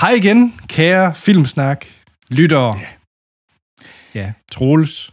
[0.00, 1.86] Hej igen, kære Filmsnak,
[2.28, 2.78] lyttere.
[4.14, 4.20] Ja.
[4.20, 5.12] ja, Troels.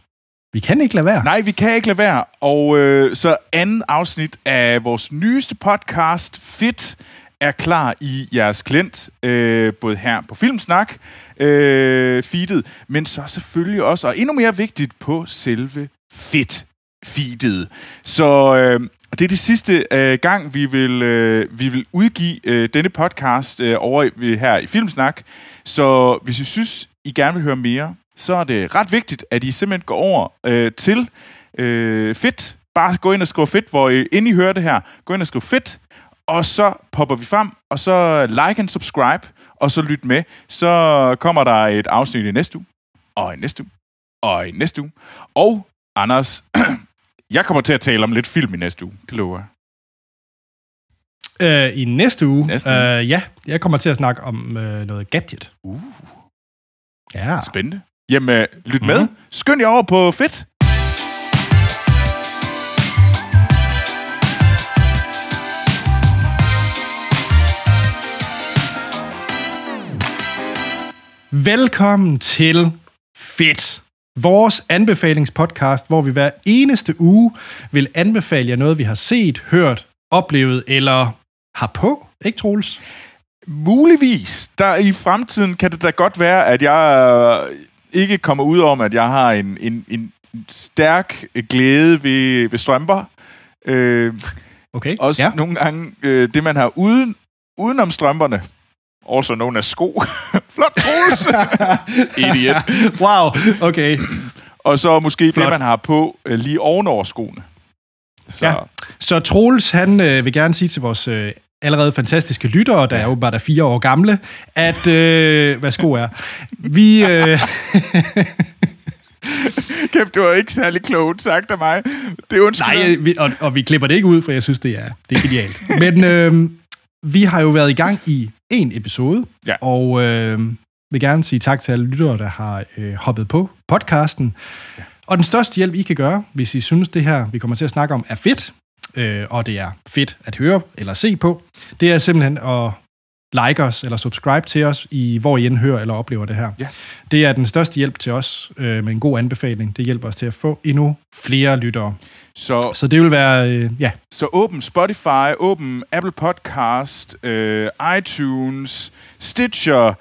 [0.52, 1.24] Vi kan ikke lade være.
[1.24, 2.24] Nej, vi kan ikke lade være.
[2.40, 6.96] Og øh, så anden afsnit af vores nyeste podcast, Fit,
[7.40, 10.94] er klar i jeres klient, øh, både her på Filmsnak,
[11.40, 16.66] øh, feedet, men så selvfølgelig også, og endnu mere vigtigt, på selve Fit
[17.04, 17.68] feedet.
[18.04, 18.80] Så øh,
[19.12, 23.60] det er det sidste øh, gang, vi vil, øh, vi vil udgive øh, denne podcast
[23.60, 25.22] øh, over i, her i Filmsnak.
[25.64, 29.44] Så hvis I synes, I gerne vil høre mere, så er det ret vigtigt, at
[29.44, 31.10] I simpelthen går over øh, til
[31.58, 32.56] øh, Fit.
[32.74, 35.22] Bare gå ind og skriv Fit, hvor I, inden I hører det her, gå ind
[35.22, 35.78] og skriv Fit,
[36.26, 40.22] og så popper vi frem, og så like and subscribe, og så lyt med.
[40.48, 42.66] Så kommer der et afsnit i næste uge,
[43.16, 43.70] og i næste uge,
[44.22, 44.92] og i næste uge.
[45.34, 46.44] Og Anders,
[47.30, 49.46] jeg kommer til at tale om lidt film i næste uge, det lover jeg.
[51.42, 52.46] Uh, I næste uge?
[52.46, 52.98] Næste uge.
[52.98, 55.52] Uh, ja, jeg kommer til at snakke om uh, noget gadget.
[55.62, 55.80] Uh.
[57.14, 57.38] Ja.
[57.46, 57.80] Spændende.
[58.10, 58.86] Jamen, lyt mm.
[58.86, 59.00] med.
[59.04, 59.16] Mhm.
[59.30, 60.44] Skynd jer over på Fedt.
[71.30, 72.72] Velkommen til
[73.16, 73.87] Fedt.
[74.22, 77.32] Vores anbefalingspodcast, hvor vi hver eneste uge
[77.70, 81.10] vil anbefale jer noget, vi har set, hørt, oplevet eller
[81.54, 82.06] har på.
[82.24, 82.80] Ikke, Troels?
[83.46, 84.50] Muligvis.
[84.58, 87.48] Der i fremtiden kan det da godt være, at jeg
[87.92, 90.12] ikke kommer ud om, at jeg har en, en, en
[90.48, 93.04] stærk glæde ved, ved strømper.
[93.66, 94.14] Øh,
[94.72, 94.96] okay.
[95.00, 95.30] Også ja.
[95.34, 97.16] nogle gange øh, det, man har uden,
[97.58, 98.42] udenom strømperne.
[99.08, 100.02] Også known as sko.
[100.54, 101.28] Flot Troels!
[102.26, 102.56] Idiot.
[103.00, 103.30] wow,
[103.68, 103.98] okay.
[104.58, 105.44] Og så måske Flot.
[105.44, 107.42] det, man har på øh, lige ovenover skoene.
[108.28, 108.46] Så.
[108.46, 108.54] Ja.
[108.98, 111.32] Så Troels, han øh, vil gerne sige til vores øh,
[111.62, 114.18] allerede fantastiske lyttere, der er jo bare der fire år gamle,
[114.54, 116.08] at, øh, hvad sko er,
[116.50, 117.04] vi...
[117.04, 117.40] Øh,
[119.92, 121.82] Kæft, det var ikke særlig klogt sagt af mig.
[122.30, 124.78] Det er Nej, vi, og, og vi klipper det ikke ud, for jeg synes, det
[124.78, 125.62] er, det er genialt.
[125.78, 126.50] Men øh,
[127.06, 129.54] vi har jo været i gang i en episode, ja.
[129.60, 130.40] og øh,
[130.90, 134.34] vil gerne sige tak til alle lyttere, der har øh, hoppet på podcasten.
[134.78, 134.82] Ja.
[135.06, 137.64] Og den største hjælp, I kan gøre, hvis I synes, det her, vi kommer til
[137.64, 138.52] at snakke om, er fedt,
[138.94, 141.42] øh, og det er fedt at høre eller se på,
[141.80, 142.70] det er simpelthen at
[143.32, 146.52] like os eller subscribe til os, i hvor I end hører eller oplever det her.
[146.58, 146.68] Ja.
[147.10, 149.76] Det er den største hjælp til os øh, med en god anbefaling.
[149.76, 151.94] Det hjælper os til at få endnu flere lyttere.
[152.34, 153.92] Så, så det vil være, øh, ja.
[154.12, 159.94] Så åben Spotify, åben Apple Podcast, øh, iTunes, Stitcher,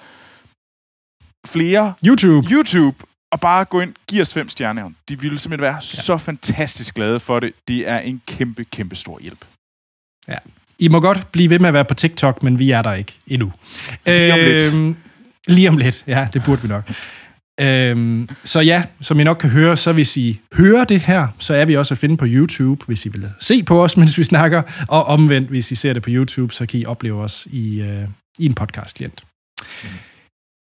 [1.48, 1.94] flere.
[2.06, 2.48] YouTube.
[2.52, 2.98] YouTube.
[3.32, 4.90] Og bare gå ind, giv os fem stjerner.
[5.10, 5.82] De ville simpelthen være ja.
[5.82, 7.54] så fantastisk glade for det.
[7.68, 9.46] Det er en kæmpe, kæmpe stor hjælp.
[10.28, 10.38] Ja.
[10.80, 13.14] I må godt blive ved med at være på TikTok, men vi er der ikke
[13.28, 13.52] endnu.
[14.06, 14.74] Lige om lidt.
[14.74, 14.96] Øhm,
[15.48, 16.92] lige om lidt, ja, det burde vi nok.
[17.60, 21.54] Øhm, så ja, som I nok kan høre, så hvis I hører det her, så
[21.54, 24.24] er vi også at finde på YouTube, hvis I vil se på os, mens vi
[24.24, 27.82] snakker, og omvendt, hvis I ser det på YouTube, så kan I opleve os i,
[27.82, 28.08] øh,
[28.40, 29.24] i en podcast-klient.
[29.84, 29.90] Mm.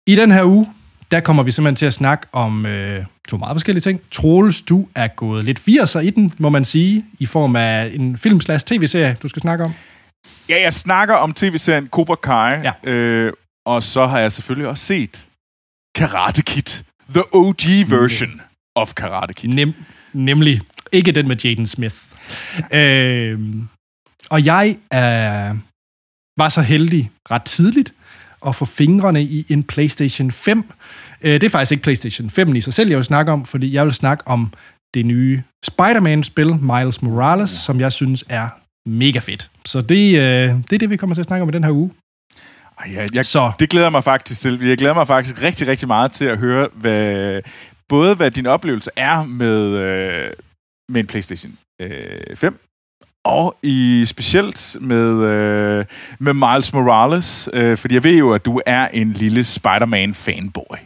[0.07, 0.67] I den her uge,
[1.11, 4.01] der kommer vi simpelthen til at snakke om øh, to meget forskellige ting.
[4.11, 8.17] Troels, du er gået lidt 80'er i den, må man sige, i form af en
[8.17, 9.73] film tv-serie, du skal snakke om.
[10.49, 12.91] Ja, jeg snakker om tv-serien Cobra Kai, ja.
[12.91, 13.33] øh,
[13.65, 15.27] og så har jeg selvfølgelig også set
[15.95, 16.83] Karate Kid.
[17.13, 18.39] The OG version mm.
[18.75, 19.49] of Karate Kid.
[19.49, 19.73] Nem,
[20.13, 20.61] nemlig.
[20.91, 21.95] Ikke den med Jaden Smith.
[22.73, 23.39] øh,
[24.29, 25.57] og jeg øh,
[26.37, 27.93] var så heldig ret tidligt
[28.47, 30.71] at få fingrene i en PlayStation 5.
[31.21, 33.73] Øh, det er faktisk ikke PlayStation 5 i sig selv, jeg vil snakke om, fordi
[33.73, 34.53] jeg vil snakke om
[34.93, 37.57] det nye Spider-Man-spil, Miles Morales, ja.
[37.57, 38.49] som jeg synes er
[38.85, 39.51] mega fedt.
[39.65, 40.23] Så det, øh,
[40.69, 41.91] det er det, vi kommer til at snakke om i den her uge.
[42.87, 43.51] Ja, jeg, så.
[43.59, 44.59] Det glæder mig faktisk til.
[44.61, 47.41] Jeg glæder mig faktisk rigtig, rigtig meget til at høre, hvad,
[47.89, 50.31] både hvad din oplevelse er med, øh,
[50.89, 52.59] med en PlayStation øh, 5,
[53.25, 55.85] og i specielt med, øh,
[56.19, 60.77] med Miles Morales, øh, fordi jeg ved jo, at du er en lille Spider-Man-fanboy.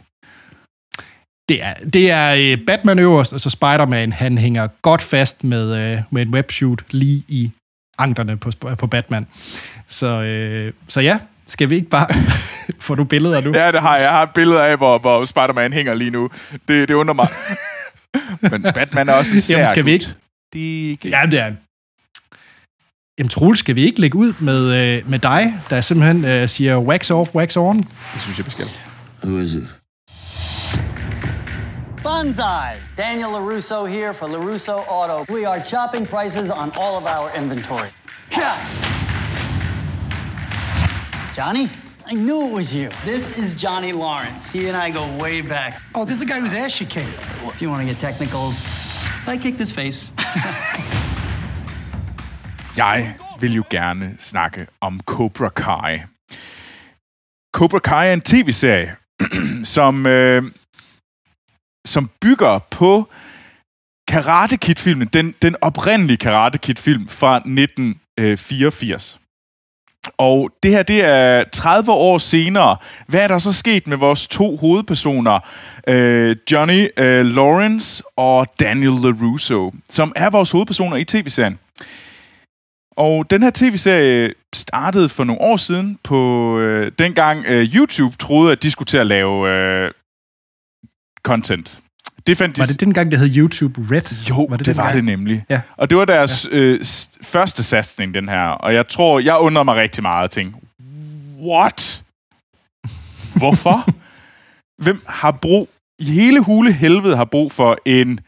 [1.48, 5.92] Det er, det er øh, Batman øverst, og så Spider-Man, han hænger godt fast med,
[5.92, 7.50] øh, med en webshoot lige i
[7.98, 9.26] anklerne på, på Batman.
[9.88, 12.06] Så, øh, så ja, skal vi ikke bare...
[12.80, 13.52] Får du billeder nu?
[13.54, 14.02] Ja, det har jeg.
[14.02, 16.30] Jeg har billeder af, hvor, hvor Spider-Man hænger lige nu.
[16.68, 17.28] Det, det undrer mig.
[18.50, 20.06] Men Batman er også en sær Jamen, skal vi ikke?
[20.52, 21.08] Det er ikke...
[21.08, 21.52] Ja, det er
[23.18, 26.78] Jamen, Troels, skal vi ikke lægge ud med, øh, med dig, der simpelthen øh, siger
[26.78, 27.78] wax off, wax on?
[28.14, 28.66] Det synes jeg, vi skal.
[29.24, 29.83] Who is it?
[32.04, 32.78] Bonsai!
[32.96, 35.24] Daniel LaRusso here for LaRusso Auto.
[35.32, 37.88] We are chopping prices on all of our inventory.
[41.32, 41.70] Johnny?
[42.04, 42.90] I knew it was you.
[43.06, 44.52] This is Johnny Lawrence.
[44.52, 45.80] He and I go way back.
[45.94, 47.08] Oh, this is a guy who's ass she kicked.
[47.42, 48.52] If you want to get technical,
[49.26, 50.10] I kicked his face.
[52.76, 56.02] Jeg vil jo gerne snakke om Cobra Kai.
[57.52, 58.96] Cobra Kai er en tv-serie,
[59.64, 60.42] som, øh,
[61.84, 63.08] som bygger på
[64.08, 69.14] Karate Kid-filmen, den, den oprindelige Karate Kid-film fra 1984.
[69.14, 69.20] Øh,
[70.18, 72.76] og det her, det er 30 år senere.
[73.06, 75.38] Hvad er der så sket med vores to hovedpersoner?
[75.88, 81.58] Øh, Johnny øh, Lawrence og Daniel LaRusso, som er vores hovedpersoner i tv-serien.
[82.96, 88.52] Og den her tv-serie startede for nogle år siden på øh, dengang øh, YouTube troede,
[88.52, 89.90] at de skulle til at lave øh,
[91.24, 91.80] content.
[92.26, 92.60] Det fandt de...
[92.60, 94.26] Var det dengang, det hed YouTube Red?
[94.28, 95.44] Jo, var det, det var det nemlig.
[95.50, 95.60] Ja.
[95.76, 96.56] Og det var deres ja.
[96.56, 96.80] øh,
[97.22, 98.48] første satsning, den her.
[98.48, 100.60] Og jeg tror, jeg undrer mig rigtig meget og tænkte,
[101.40, 102.04] what?
[103.36, 103.88] Hvorfor?
[104.82, 105.68] Hvem har brug,
[105.98, 108.20] i hele hule helvede har brug for en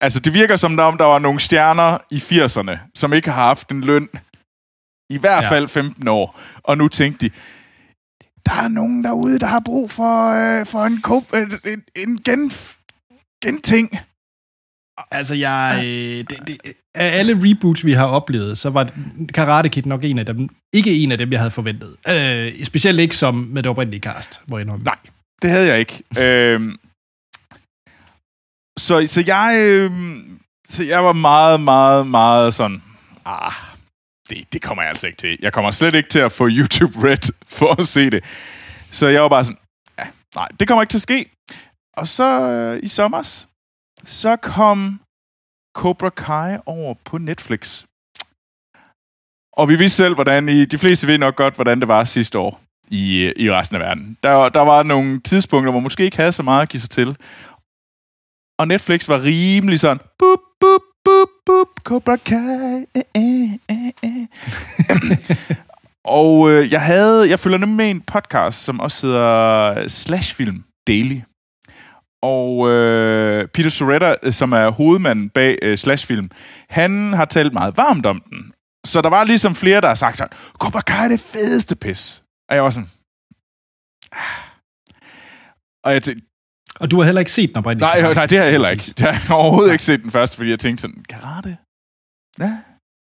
[0.00, 3.70] Altså, det virker som om, der var nogle stjerner i 80'erne, som ikke har haft
[3.70, 4.08] en løn
[5.10, 5.80] i hvert fald ja.
[5.80, 6.40] 15 år.
[6.62, 7.34] Og nu tænkte de,
[8.48, 12.16] der er nogen derude, der har brug for, øh, for en, kop, øh, en, en
[12.26, 12.52] gen,
[13.44, 13.88] genting.
[15.10, 15.82] Altså, jeg...
[15.84, 16.58] Øh, det, det,
[16.94, 18.90] af alle reboots, vi har oplevet, så var
[19.34, 20.48] Karate Kid nok en af dem.
[20.72, 21.96] Ikke en af dem, jeg havde forventet.
[22.08, 24.96] Øh, specielt ikke som med det oprindelige cast, hvor jeg Nej,
[25.42, 26.02] det havde jeg ikke.
[26.18, 26.72] øh,
[28.78, 29.58] så, så jeg...
[29.66, 29.90] Øh,
[30.68, 32.82] så jeg var meget, meget, meget sådan...
[33.24, 33.52] Ah,
[34.30, 35.38] det, det kommer jeg altså ikke til.
[35.42, 38.24] Jeg kommer slet ikke til at få YouTube Red for at se det.
[38.90, 39.58] Så jeg var bare sådan,
[39.98, 40.04] ja,
[40.34, 41.30] nej, det kommer ikke til at ske.
[41.96, 43.22] Og så øh, i sommer,
[44.04, 45.00] så kom
[45.74, 47.84] Cobra Kai over på Netflix.
[49.52, 52.38] Og vi vidste selv, hvordan I, de fleste ved nok godt, hvordan det var sidste
[52.38, 52.60] år
[52.90, 54.16] i, øh, i resten af verden.
[54.22, 56.90] Der, der var nogle tidspunkter, hvor man måske ikke havde så meget at give sig
[56.90, 57.16] til.
[58.58, 61.28] Og Netflix var rimelig sådan, bup, bup, bup,
[61.84, 62.86] Cobra Kai.
[62.94, 65.56] Eh, eh, eh, eh.
[66.04, 70.64] og øh, jeg havde, jeg følger nemlig med en podcast, som også hedder Slash Film
[70.86, 71.20] Daily.
[72.22, 76.30] Og øh, Peter Soretta, øh, som er hovedmanden bag øh, Slash Film,
[76.68, 78.52] han har talt meget varmt om den.
[78.86, 80.22] Så der var ligesom flere, der har sagt,
[80.52, 82.22] Cobra Kai er det fedeste pis.
[82.48, 82.88] Og jeg var sådan...
[84.12, 84.20] Ah.
[85.84, 86.26] Og jeg tænkte,
[86.80, 87.94] og du har heller ikke set den oprindeligt?
[87.94, 88.94] Nej, nej, det har jeg heller ikke.
[88.98, 91.56] Jeg har overhovedet ikke set den først, fordi jeg tænkte sådan, karate?
[92.40, 92.58] Ja,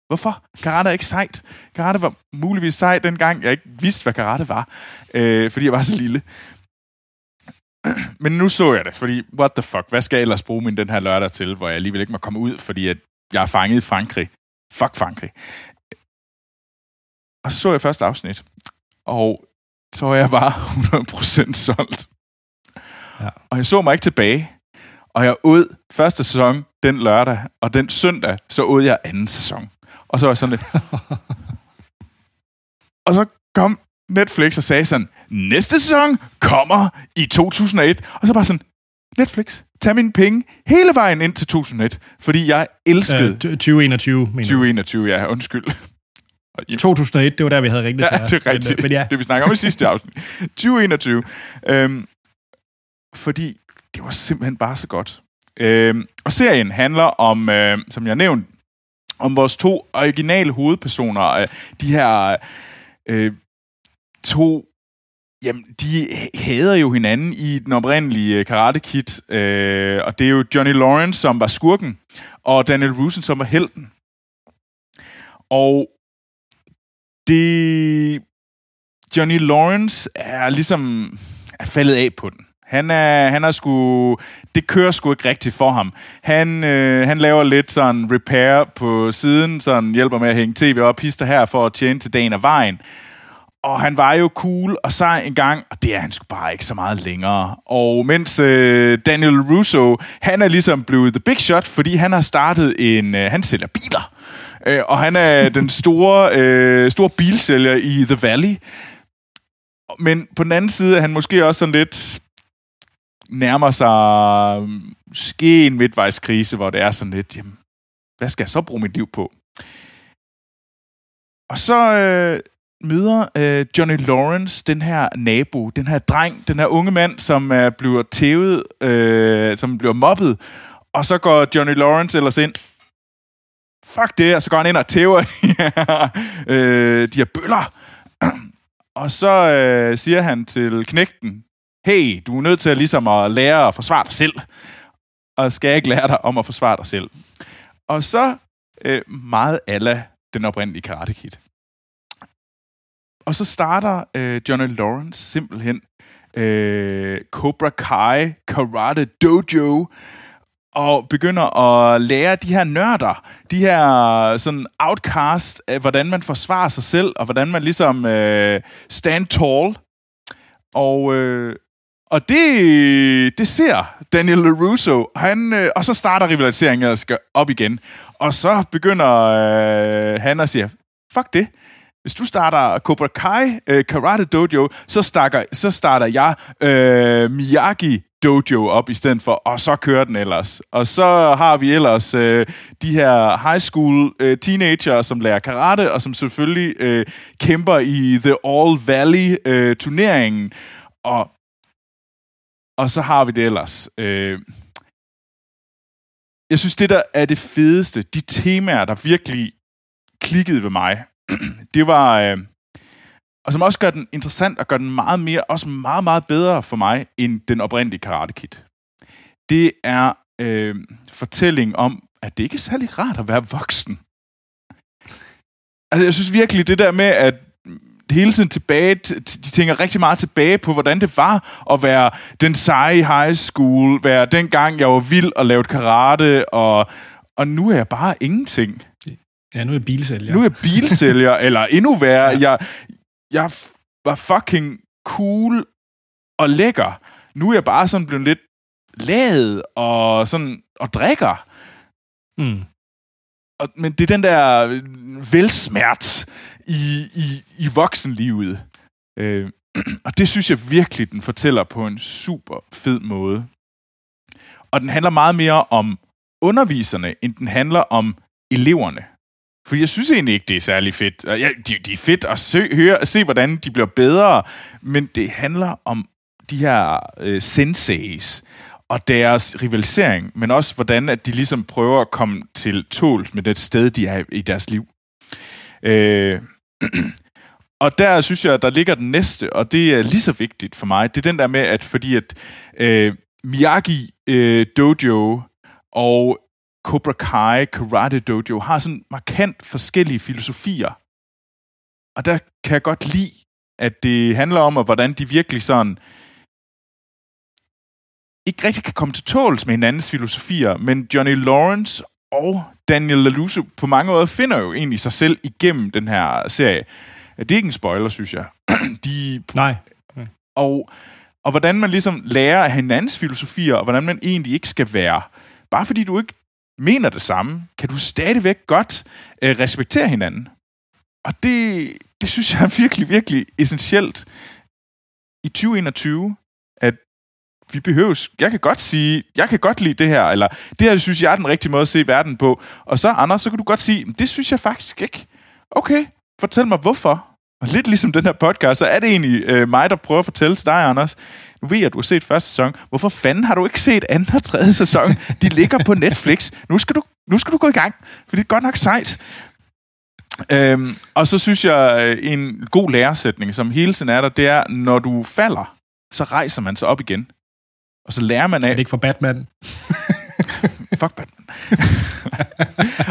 [0.07, 0.43] hvorfor?
[0.63, 1.43] Karate er ikke sejt.
[1.75, 4.69] Karate var muligvis sejt dengang, jeg ikke vidste, hvad karate var,
[5.13, 6.21] øh, fordi jeg var så lille.
[8.19, 10.77] Men nu så jeg det, fordi what the fuck, hvad skal jeg ellers bruge min
[10.77, 12.97] den her lørdag til, hvor jeg alligevel ikke må komme ud, fordi at
[13.33, 14.29] jeg er fanget i Frankrig.
[14.73, 15.31] Fuck Frankrig.
[17.45, 18.43] Og så så jeg første afsnit,
[19.05, 19.45] og
[19.95, 22.09] så var jeg bare 100% solgt.
[23.19, 23.29] Ja.
[23.49, 24.54] Og jeg så mig ikke tilbage.
[25.15, 29.69] Og jeg ud første sæson den lørdag, og den søndag, så ud jeg anden sæson.
[30.07, 30.63] Og så var jeg sådan lidt...
[33.07, 33.25] og så
[33.55, 33.79] kom
[34.09, 38.09] Netflix og sagde sådan, næste sæson kommer i 2001.
[38.21, 38.61] Og så bare sådan,
[39.17, 43.31] Netflix, tag mine penge hele vejen ind til 2001, fordi jeg elskede...
[43.31, 45.63] Uh, 2021, mener 2021, ja, undskyld.
[46.79, 48.77] 2001, det var der, vi havde ringet Ja, det er rigtigt.
[48.77, 49.07] Men, men ja.
[49.09, 50.13] Det vi snakker om i sidste afsnit.
[50.39, 51.23] 2021.
[51.69, 52.07] Øhm,
[53.15, 53.57] fordi
[53.95, 55.23] det var simpelthen bare så godt.
[55.59, 58.47] Øh, og serien handler om, øh, som jeg nævnte,
[59.19, 61.23] om vores to originale hovedpersoner.
[61.23, 61.47] Øh,
[61.81, 62.35] de her
[63.09, 63.33] øh,
[64.23, 64.65] to
[65.43, 70.29] Jamen, de hader jo hinanden i den oprindelige øh, Karate Kid, øh, og det er
[70.29, 71.99] jo Johnny Lawrence, som var skurken,
[72.43, 73.91] og Daniel Rusen, som var helten.
[75.49, 75.87] Og
[77.27, 78.21] det...
[79.17, 81.09] Johnny Lawrence er ligesom
[81.59, 82.45] er faldet af på den.
[82.67, 84.17] Han er, han er sgu...
[84.55, 85.93] Det kører sgu ikke rigtigt for ham.
[86.23, 90.79] Han, øh, han laver lidt sådan repair på siden, sådan hjælper med at hænge tv
[90.81, 92.79] op, hister her for at tjene til dagen af vejen.
[93.63, 96.51] Og han var jo cool og sej en gang, og det er han sgu bare
[96.51, 97.55] ikke så meget længere.
[97.65, 102.21] Og mens øh, Daniel Russo, han er ligesom blevet the big shot, fordi han har
[102.21, 103.15] startet en...
[103.15, 104.11] Øh, han sælger biler.
[104.67, 108.57] Øh, og han er den store, øh, store bilsælger i The Valley.
[109.99, 112.19] Men på den anden side er han måske også sådan lidt
[113.29, 117.57] nærmer sig mm, måske en midtvejskrise, hvor det er sådan lidt, jamen,
[118.17, 119.31] hvad skal jeg så bruge mit liv på?
[121.49, 122.39] Og så øh,
[122.83, 127.51] møder øh, Johnny Lawrence den her nabo, den her dreng, den her unge mand, som
[127.51, 130.41] er bliver tævet, øh, som bliver mobbet,
[130.93, 132.53] og så går Johnny Lawrence ellers ind,
[133.85, 135.17] fuck det, og så går han ind og tæver
[136.53, 137.73] øh, de her bøller,
[138.95, 141.44] Og så øh, siger han til knægten,
[141.85, 144.33] hey, du er nødt til at, ligesom at lære at forsvare dig selv.
[145.37, 147.09] Og skal jeg ikke lære dig om at forsvare dig selv?
[147.87, 148.37] Og så
[148.85, 151.31] øh, meget ala den oprindelige Karate Kid.
[153.25, 155.81] Og så starter øh, Johnny Lawrence simpelthen
[156.37, 159.87] øh, Cobra Kai Karate Dojo,
[160.75, 166.67] og begynder at lære de her nørder, de her sådan outcast, af hvordan man forsvarer
[166.67, 169.77] sig selv, og hvordan man ligesom øh, stand tall.
[170.73, 171.55] Og, øh,
[172.11, 177.49] og det, det ser Daniel LaRusso, han, øh, og så starter rivaliseringen og skal op
[177.49, 177.79] igen.
[178.19, 180.69] Og så begynder øh, han at sige,
[181.13, 181.47] fuck det,
[182.01, 188.01] hvis du starter Cobra Kai øh, Karate Dojo, så, starter, så starter jeg øh, Miyagi
[188.23, 190.61] Dojo op i stedet for, og så kører den ellers.
[190.71, 192.45] Og så har vi ellers øh,
[192.81, 197.05] de her high school øh, teenager, som lærer karate, og som selvfølgelig øh,
[197.39, 200.51] kæmper i The All Valley øh, turneringen.
[201.03, 201.31] Og,
[202.77, 203.89] og så har vi det ellers.
[203.97, 204.39] Øh,
[206.49, 209.53] jeg synes, det der er det fedeste, de temaer, der virkelig
[210.21, 211.05] klikkede ved mig,
[211.73, 212.21] det var...
[212.21, 212.37] Øh,
[213.45, 216.63] og som også gør den interessant og gør den meget mere, også meget, meget bedre
[216.63, 218.49] for mig, end den oprindelige Karate Kid.
[219.49, 220.75] Det er øh,
[221.11, 223.99] fortælling om, at det ikke er særlig rart at være voksen.
[225.91, 227.35] Altså, jeg synes virkelig, det der med, at
[228.11, 229.21] hele tiden tilbage, de
[229.51, 234.25] tænker rigtig meget tilbage på, hvordan det var at være den seje high school, være
[234.25, 236.89] dengang, jeg var vild og lavede karate, og,
[237.37, 238.83] og nu er jeg bare ingenting.
[239.55, 240.33] Ja, nu er jeg bilsælger.
[240.33, 242.39] Nu er jeg bilsælger, eller endnu værre, ja.
[242.39, 242.59] jeg,
[243.33, 243.51] jeg
[244.05, 245.65] var fucking cool
[246.39, 246.99] og lækker.
[247.35, 248.39] Nu er jeg bare sådan blevet lidt
[248.97, 251.47] ladet og sådan og drikker.
[252.37, 252.63] Mm.
[253.59, 254.67] Og, men det er den der
[255.31, 256.25] velsmerts
[256.67, 258.59] i, i, i voksenlivet.
[259.19, 259.51] Øh,
[260.05, 263.45] og det synes jeg virkelig, den fortæller på en super fed måde.
[264.71, 265.99] Og den handler meget mere om
[266.41, 268.17] underviserne, end den handler om
[268.51, 269.05] eleverne.
[269.67, 271.23] For jeg synes egentlig ikke, det er særlig fedt.
[271.23, 274.43] Ja, det de er fedt at se, høre, at se, hvordan de bliver bedre,
[274.81, 276.09] men det handler om
[276.49, 278.43] de her øh, senseis
[278.89, 283.43] og deres rivalisering, men også hvordan at de ligesom prøver at komme til tål med
[283.43, 284.87] det sted, de er i deres liv.
[285.83, 286.41] Øh,
[287.83, 290.85] og der synes jeg, der ligger den næste, og det er lige så vigtigt for
[290.85, 291.15] mig.
[291.15, 292.33] Det er den der med, at fordi at
[292.77, 295.41] øh, Miyagi øh, Dojo
[295.91, 296.37] og
[296.85, 300.93] Cobra Kai, Karate Dojo, har sådan markant forskellige filosofier.
[302.17, 303.31] Og der kan jeg godt lide,
[303.79, 305.97] at det handler om, at hvordan de virkelig sådan
[308.47, 313.61] ikke rigtig kan komme til tåls med hinandens filosofier, men Johnny Lawrence og Daniel LaLuso
[313.77, 316.83] på mange måder finder jo egentlig sig selv igennem den her serie.
[317.39, 318.45] Det er ikke en spoiler, synes jeg.
[319.05, 319.75] De, Nej.
[320.55, 320.89] Og,
[321.43, 325.21] og hvordan man ligesom lærer af hinandens filosofier, og hvordan man egentlig ikke skal være.
[325.71, 326.33] Bare fordi du ikke
[326.77, 329.03] mener det samme, kan du stadigvæk godt
[329.41, 330.47] øh, respektere hinanden.
[331.25, 334.25] Og det, det synes jeg er virkelig, virkelig essentielt
[335.43, 336.44] i 2021, at
[337.71, 340.47] vi behøves, jeg kan godt sige, jeg kan godt lide det her, eller
[340.79, 342.61] det her synes jeg er den rigtige måde at se verden på.
[342.85, 345.25] Og så, Anders, så kan du godt sige, det synes jeg faktisk ikke.
[345.71, 346.05] Okay,
[346.39, 347.25] fortæl mig hvorfor.
[347.61, 350.25] Og lidt ligesom den her podcast, så er det egentlig øh, mig, der prøver at
[350.25, 351.15] fortælle til dig, Anders.
[351.61, 352.73] Nu ved jeg, at du har set første sæson.
[352.89, 355.15] Hvorfor fanden har du ikke set anden og tredje sæson?
[355.41, 356.51] De ligger på Netflix.
[356.69, 357.95] Nu skal du, nu skal du gå i gang,
[358.27, 359.19] for det er godt nok sejt.
[360.51, 364.47] Øhm, og så synes jeg, øh, en god læresætning, som hele tiden er der, det
[364.47, 365.75] er, når du falder,
[366.13, 367.27] så rejser man sig op igen.
[368.05, 368.67] Og så lærer man af...
[368.67, 369.47] Er det ikke for Batman?
[371.01, 371.45] Fuck Batman.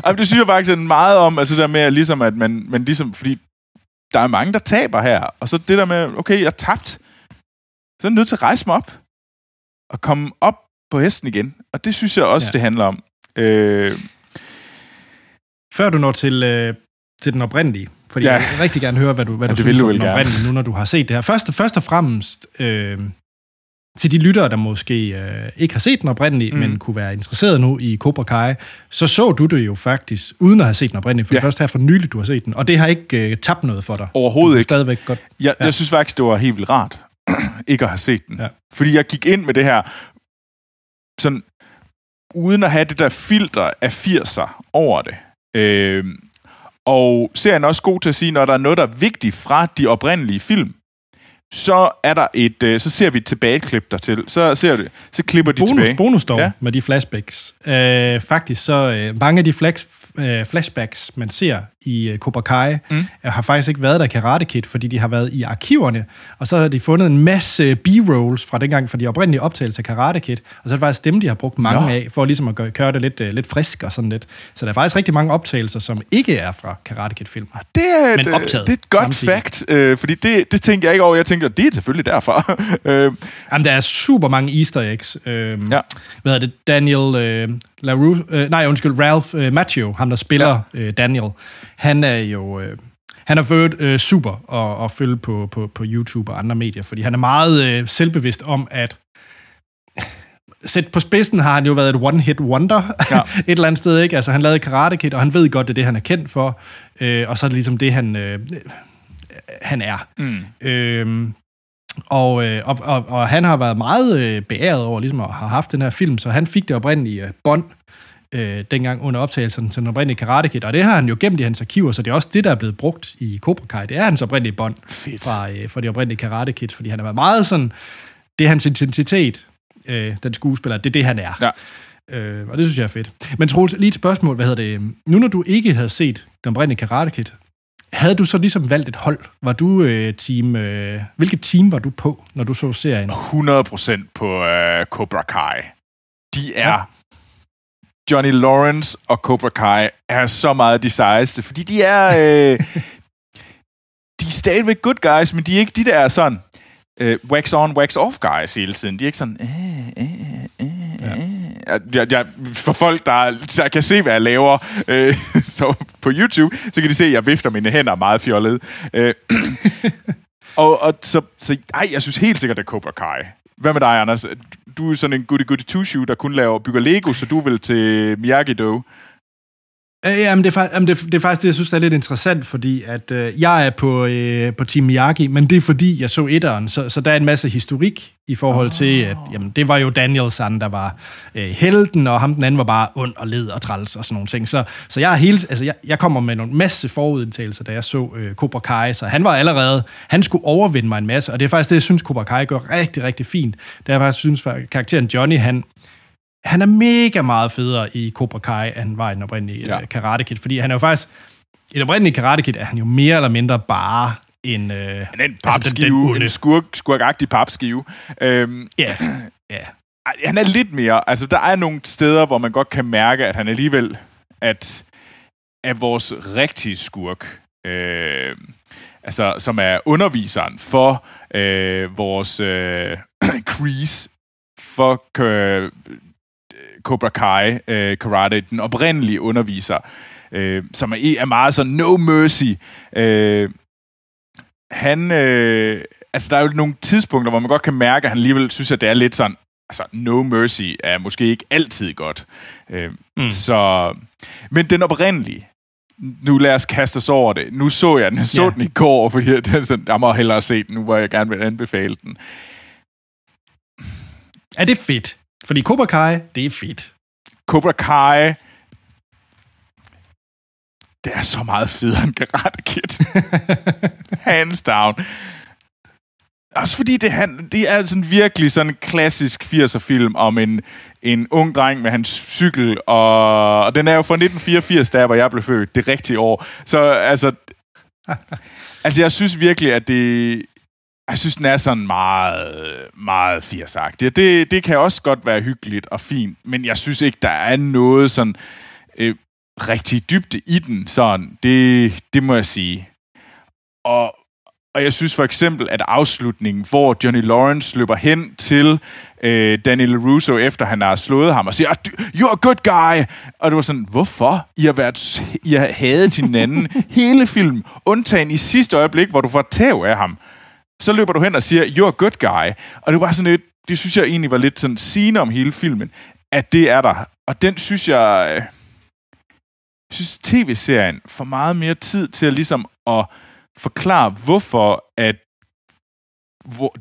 [0.05, 3.13] og det synes jeg faktisk meget om, altså der med, ligesom, at man, man ligesom,
[3.13, 3.39] fordi
[4.13, 5.21] der er mange, der taber her.
[5.41, 6.89] Og så det der med, okay, jeg er tabt.
[6.89, 6.99] Så
[8.07, 8.99] er jeg nødt til at rejse mig op.
[9.91, 10.59] Og komme op
[10.91, 11.55] på hesten igen.
[11.73, 12.53] Og det synes jeg også, ja.
[12.53, 13.03] det handler om.
[13.37, 13.99] Øh...
[15.75, 16.75] Før du når til, øh,
[17.23, 18.33] til den oprindelige, fordi ja.
[18.33, 20.53] jeg vil rigtig gerne høre, hvad du, hvad ja, du synes om den oprindelige, nu
[20.53, 21.21] når du har set det her.
[21.23, 22.99] Først, først og fremmest, øh,
[23.99, 26.59] til de lyttere, der måske øh, ikke har set den oprindelige, mm.
[26.59, 28.55] men kunne være interesseret nu i Cobra Kai,
[28.91, 31.41] så så du det jo faktisk, uden at have set den oprindelige, for ja.
[31.41, 32.55] først her for nylig, du har set den.
[32.55, 34.09] Og det har ikke øh, tabt noget for dig.
[34.15, 34.63] Overhovedet ikke.
[34.63, 35.19] Stadigvæk godt.
[35.41, 35.65] Jeg, ja.
[35.65, 36.99] jeg synes faktisk, det var helt vildt rart,
[37.67, 38.37] ikke at have set den.
[38.39, 38.49] Ja.
[38.73, 39.83] Fordi jeg gik ind med det her,
[41.21, 41.43] sådan,
[42.35, 45.15] uden at have det der filter af 80'er over det.
[45.57, 46.05] Øh,
[46.87, 49.35] og serien er også god til at sige, når der er noget, der er vigtigt
[49.35, 50.75] fra de oprindelige film,
[51.55, 54.25] så er der et, øh, så ser vi et tilbageklip dertil.
[54.27, 55.97] Så ser det, så klipper de bonus, tilbage.
[55.97, 56.51] Bonus dog ja.
[56.61, 57.55] med de flashbacks.
[57.67, 59.87] Øh, faktisk så øh, mange af de flash,
[60.19, 63.05] øh, flashbacks, man ser i uh, Cobra Kai, mm.
[63.25, 66.05] har faktisk ikke været der Karate Kid, fordi de har været i arkiverne,
[66.39, 69.85] og så har de fundet en masse B-rolls fra dengang, fra de oprindelige optagelser af
[69.85, 71.95] Karate Kid, og så er det faktisk dem, de har brugt mange ja.
[71.95, 74.27] af, for ligesom at gøre, køre det lidt, uh, lidt frisk og sådan lidt.
[74.55, 77.49] Så der er faktisk rigtig mange optagelser, som ikke er fra Karate Kid-film.
[77.75, 79.35] Det er, men optaget det er et godt samtidig.
[79.35, 81.17] fact, øh, fordi det, det tænker jeg ikke over.
[81.17, 82.45] Jeg tænker, det er selvfølgelig derfor.
[82.91, 83.13] øh.
[83.53, 85.17] Jamen, der er super mange easter eggs.
[85.27, 85.81] Øh, ja.
[86.23, 86.53] Hvad er det?
[86.67, 87.49] Daniel øh,
[87.81, 90.81] LaRue, øh, nej, undskyld, Ralph øh, Macchio, ham der spiller ja.
[90.81, 91.31] øh, Daniel,
[91.77, 92.61] han er jo...
[92.61, 92.79] Øh,
[93.25, 96.83] han er ført øh, super at, at følge på, på, på YouTube og andre medier,
[96.83, 98.97] fordi han er meget øh, selvbevidst om, at
[100.65, 103.21] sæt på spidsen har han jo været et one-hit wonder ja.
[103.39, 104.17] et eller andet sted, ikke?
[104.17, 106.31] Altså, han lavede Karate Kid, og han ved godt, det er det, han er kendt
[106.31, 106.61] for,
[107.01, 108.39] øh, og så er det ligesom det, han, øh,
[109.63, 110.07] han er.
[110.19, 110.39] Mm.
[110.61, 111.29] Øh,
[112.07, 115.49] og, øh, og, og, og han har været meget øh, beæret over ligesom at have
[115.49, 117.65] haft den her film, så han fik det oprindelige øh, bånd
[118.35, 121.41] øh, dengang under optagelsen til den oprindelige Karate Kid, og det har han jo gemt
[121.41, 123.87] i hans arkiver, så det er også det, der er blevet brugt i Cobra Kai.
[123.87, 124.75] Det er hans oprindelige bånd
[125.23, 127.73] fra, øh, fra det oprindelige Karate Kid, fordi han har været meget sådan,
[128.39, 129.47] det er hans intensitet,
[129.89, 131.33] øh, den skuespiller, det er det, han er.
[131.41, 131.51] Ja.
[132.19, 133.13] Øh, og det synes jeg er fedt.
[133.39, 134.81] Men Troels, lige et spørgsmål, hvad hedder det?
[135.07, 137.25] Nu når du ikke havde set den oprindelige Karate Kid,
[137.93, 139.19] havde du så ligesom valgt et hold?
[139.43, 140.57] Var du øh, team...
[140.57, 143.11] Øh, hvilket team var du på, når du så serien?
[143.11, 145.61] 100% på øh, Cobra Kai.
[146.35, 146.69] De er...
[146.69, 146.81] Ja.
[148.11, 152.09] Johnny Lawrence og Cobra Kai er så meget de sejeste, fordi de er...
[152.09, 152.59] Øh,
[154.21, 156.41] de er stadigvæk good guys, men de er ikke de der sådan
[157.01, 158.99] øh, wax on, wax off guys hele tiden.
[158.99, 159.37] De er ikke sådan...
[159.41, 160.11] Øh, øh,
[160.61, 160.69] øh,
[161.67, 161.79] ja.
[161.95, 164.59] jeg, jeg, for folk, der, der kan se, hvad jeg laver
[164.89, 165.15] øh,
[165.59, 168.63] så på YouTube, så kan de se, at jeg vifter mine hænder meget fjollet.
[168.95, 169.15] Øh,
[170.57, 173.31] og, og så, så ej, jeg synes helt sikkert, det er Cobra Kai.
[173.57, 174.27] Hvad med dig, Anders?
[174.79, 177.41] Du er sådan en goody goody two shoe der kun laver bygger Lego, så du
[177.41, 178.83] vil til Miyagi-Do.
[180.05, 182.47] Ja, men det, er, jamen det, det er faktisk det, jeg synes, er lidt interessant,
[182.47, 186.11] fordi at øh, jeg er på, øh, på Team Miyagi, men det er fordi, jeg
[186.11, 188.73] så etteren, så, så der er en masse historik i forhold oh.
[188.73, 190.97] til, at jamen, det var jo Danielson, der var
[191.35, 194.15] øh, helten, og ham den anden var bare ond og led og træls og sådan
[194.15, 194.49] nogle ting.
[194.49, 197.85] Så, så jeg, er hele, altså, jeg, jeg kommer med nogle masse forudindtagelser, da jeg
[197.85, 201.41] så øh, Cobra Kai, så han var allerede, han skulle overvinde mig en masse, og
[201.41, 203.55] det er faktisk det, jeg synes, Cobra Kai gør rigtig, rigtig fint.
[203.79, 205.65] Det er jeg faktisk synes, at karakteren Johnny, han,
[206.45, 209.81] han er mega meget federe i Cobra Kai, end han var i den oprindelige ja.
[209.81, 211.09] Øh, Karate Kid, fordi han er jo faktisk,
[211.71, 214.71] i den oprindelige Karate Kid er han jo mere eller mindre bare en...
[214.71, 217.85] Øh, han er en papskive, altså den, den en skurk, skurkagtig papskive.
[218.21, 218.97] Øhm, ja,
[219.51, 219.61] ja.
[220.25, 223.37] Han er lidt mere, altså der er nogle steder, hvor man godt kan mærke, at
[223.37, 223.97] han alligevel,
[224.41, 224.85] at,
[225.65, 228.37] at vores rigtige skurk, øh,
[229.03, 231.05] altså som er underviseren for
[231.35, 232.97] øh, vores øh,
[233.53, 234.11] crease,
[234.61, 235.73] for øh,
[236.83, 239.79] Cobra Kai øh, karate, den oprindelige underviser,
[240.33, 242.53] øh, som er, er meget sådan no mercy.
[242.97, 243.51] Øh,
[244.71, 248.19] han, øh, altså der er jo nogle tidspunkter, hvor man godt kan mærke, at han
[248.19, 249.37] alligevel synes, at det er lidt sådan,
[249.69, 252.27] altså no mercy er måske ikke altid godt.
[252.71, 253.31] Øh, mm.
[253.31, 253.93] Så,
[254.51, 255.49] men den oprindelige,
[255.99, 257.53] nu lad os kaste os over det.
[257.53, 258.55] Nu så jeg den, jeg så yeah.
[258.55, 261.31] den i går, fordi jeg, sådan, jeg må hellere se den, nu hvor jeg gerne
[261.31, 262.17] vil anbefale den.
[264.57, 265.17] Er det fedt?
[265.45, 266.95] Fordi Cobra Kai, det er fedt.
[267.47, 268.35] Cobra Kai,
[271.05, 273.05] det er så meget federe end Karate Kid.
[274.31, 274.95] Hands down.
[276.57, 280.61] Også fordi det, han, det er sådan virkelig sådan en klassisk 80'er film om en,
[281.03, 285.15] en ung dreng med hans cykel, og, og den er jo fra 1984, der hvor
[285.15, 286.47] jeg blev født, det rigtige år.
[286.65, 287.33] Så altså,
[288.85, 290.43] altså jeg synes virkelig, at det,
[291.09, 294.17] jeg synes, den er sådan meget, meget firsagtig.
[294.17, 297.57] Det, det kan også godt være hyggeligt og fint, men jeg synes ikke, der er
[297.57, 298.35] noget sådan
[298.99, 299.15] øh,
[299.61, 300.87] rigtig dybde i den.
[300.87, 302.89] Sådan, det, det må jeg sige.
[303.85, 304.15] Og,
[304.75, 308.81] og jeg synes for eksempel, at afslutningen, hvor Johnny Lawrence løber hen til
[309.23, 311.77] øh, Daniel Russo, efter han har slået ham, og siger, ah,
[312.17, 313.05] you're a good guy!
[313.39, 314.49] Og det var sådan, hvorfor?
[314.57, 316.69] I har, været, I har hadet hinanden
[317.01, 320.19] hele film, undtagen i sidste øjeblik, hvor du får tæv af ham
[320.83, 322.53] så løber du hen og siger, you're a good guy.
[322.83, 325.53] Og det var sådan lidt, det synes jeg egentlig var lidt sådan sigende om hele
[325.53, 325.91] filmen,
[326.33, 327.05] at det er der.
[327.29, 328.43] Og den synes jeg, øh,
[329.93, 333.07] synes tv-serien får meget mere tid til at ligesom at
[333.59, 335.17] forklare, hvorfor at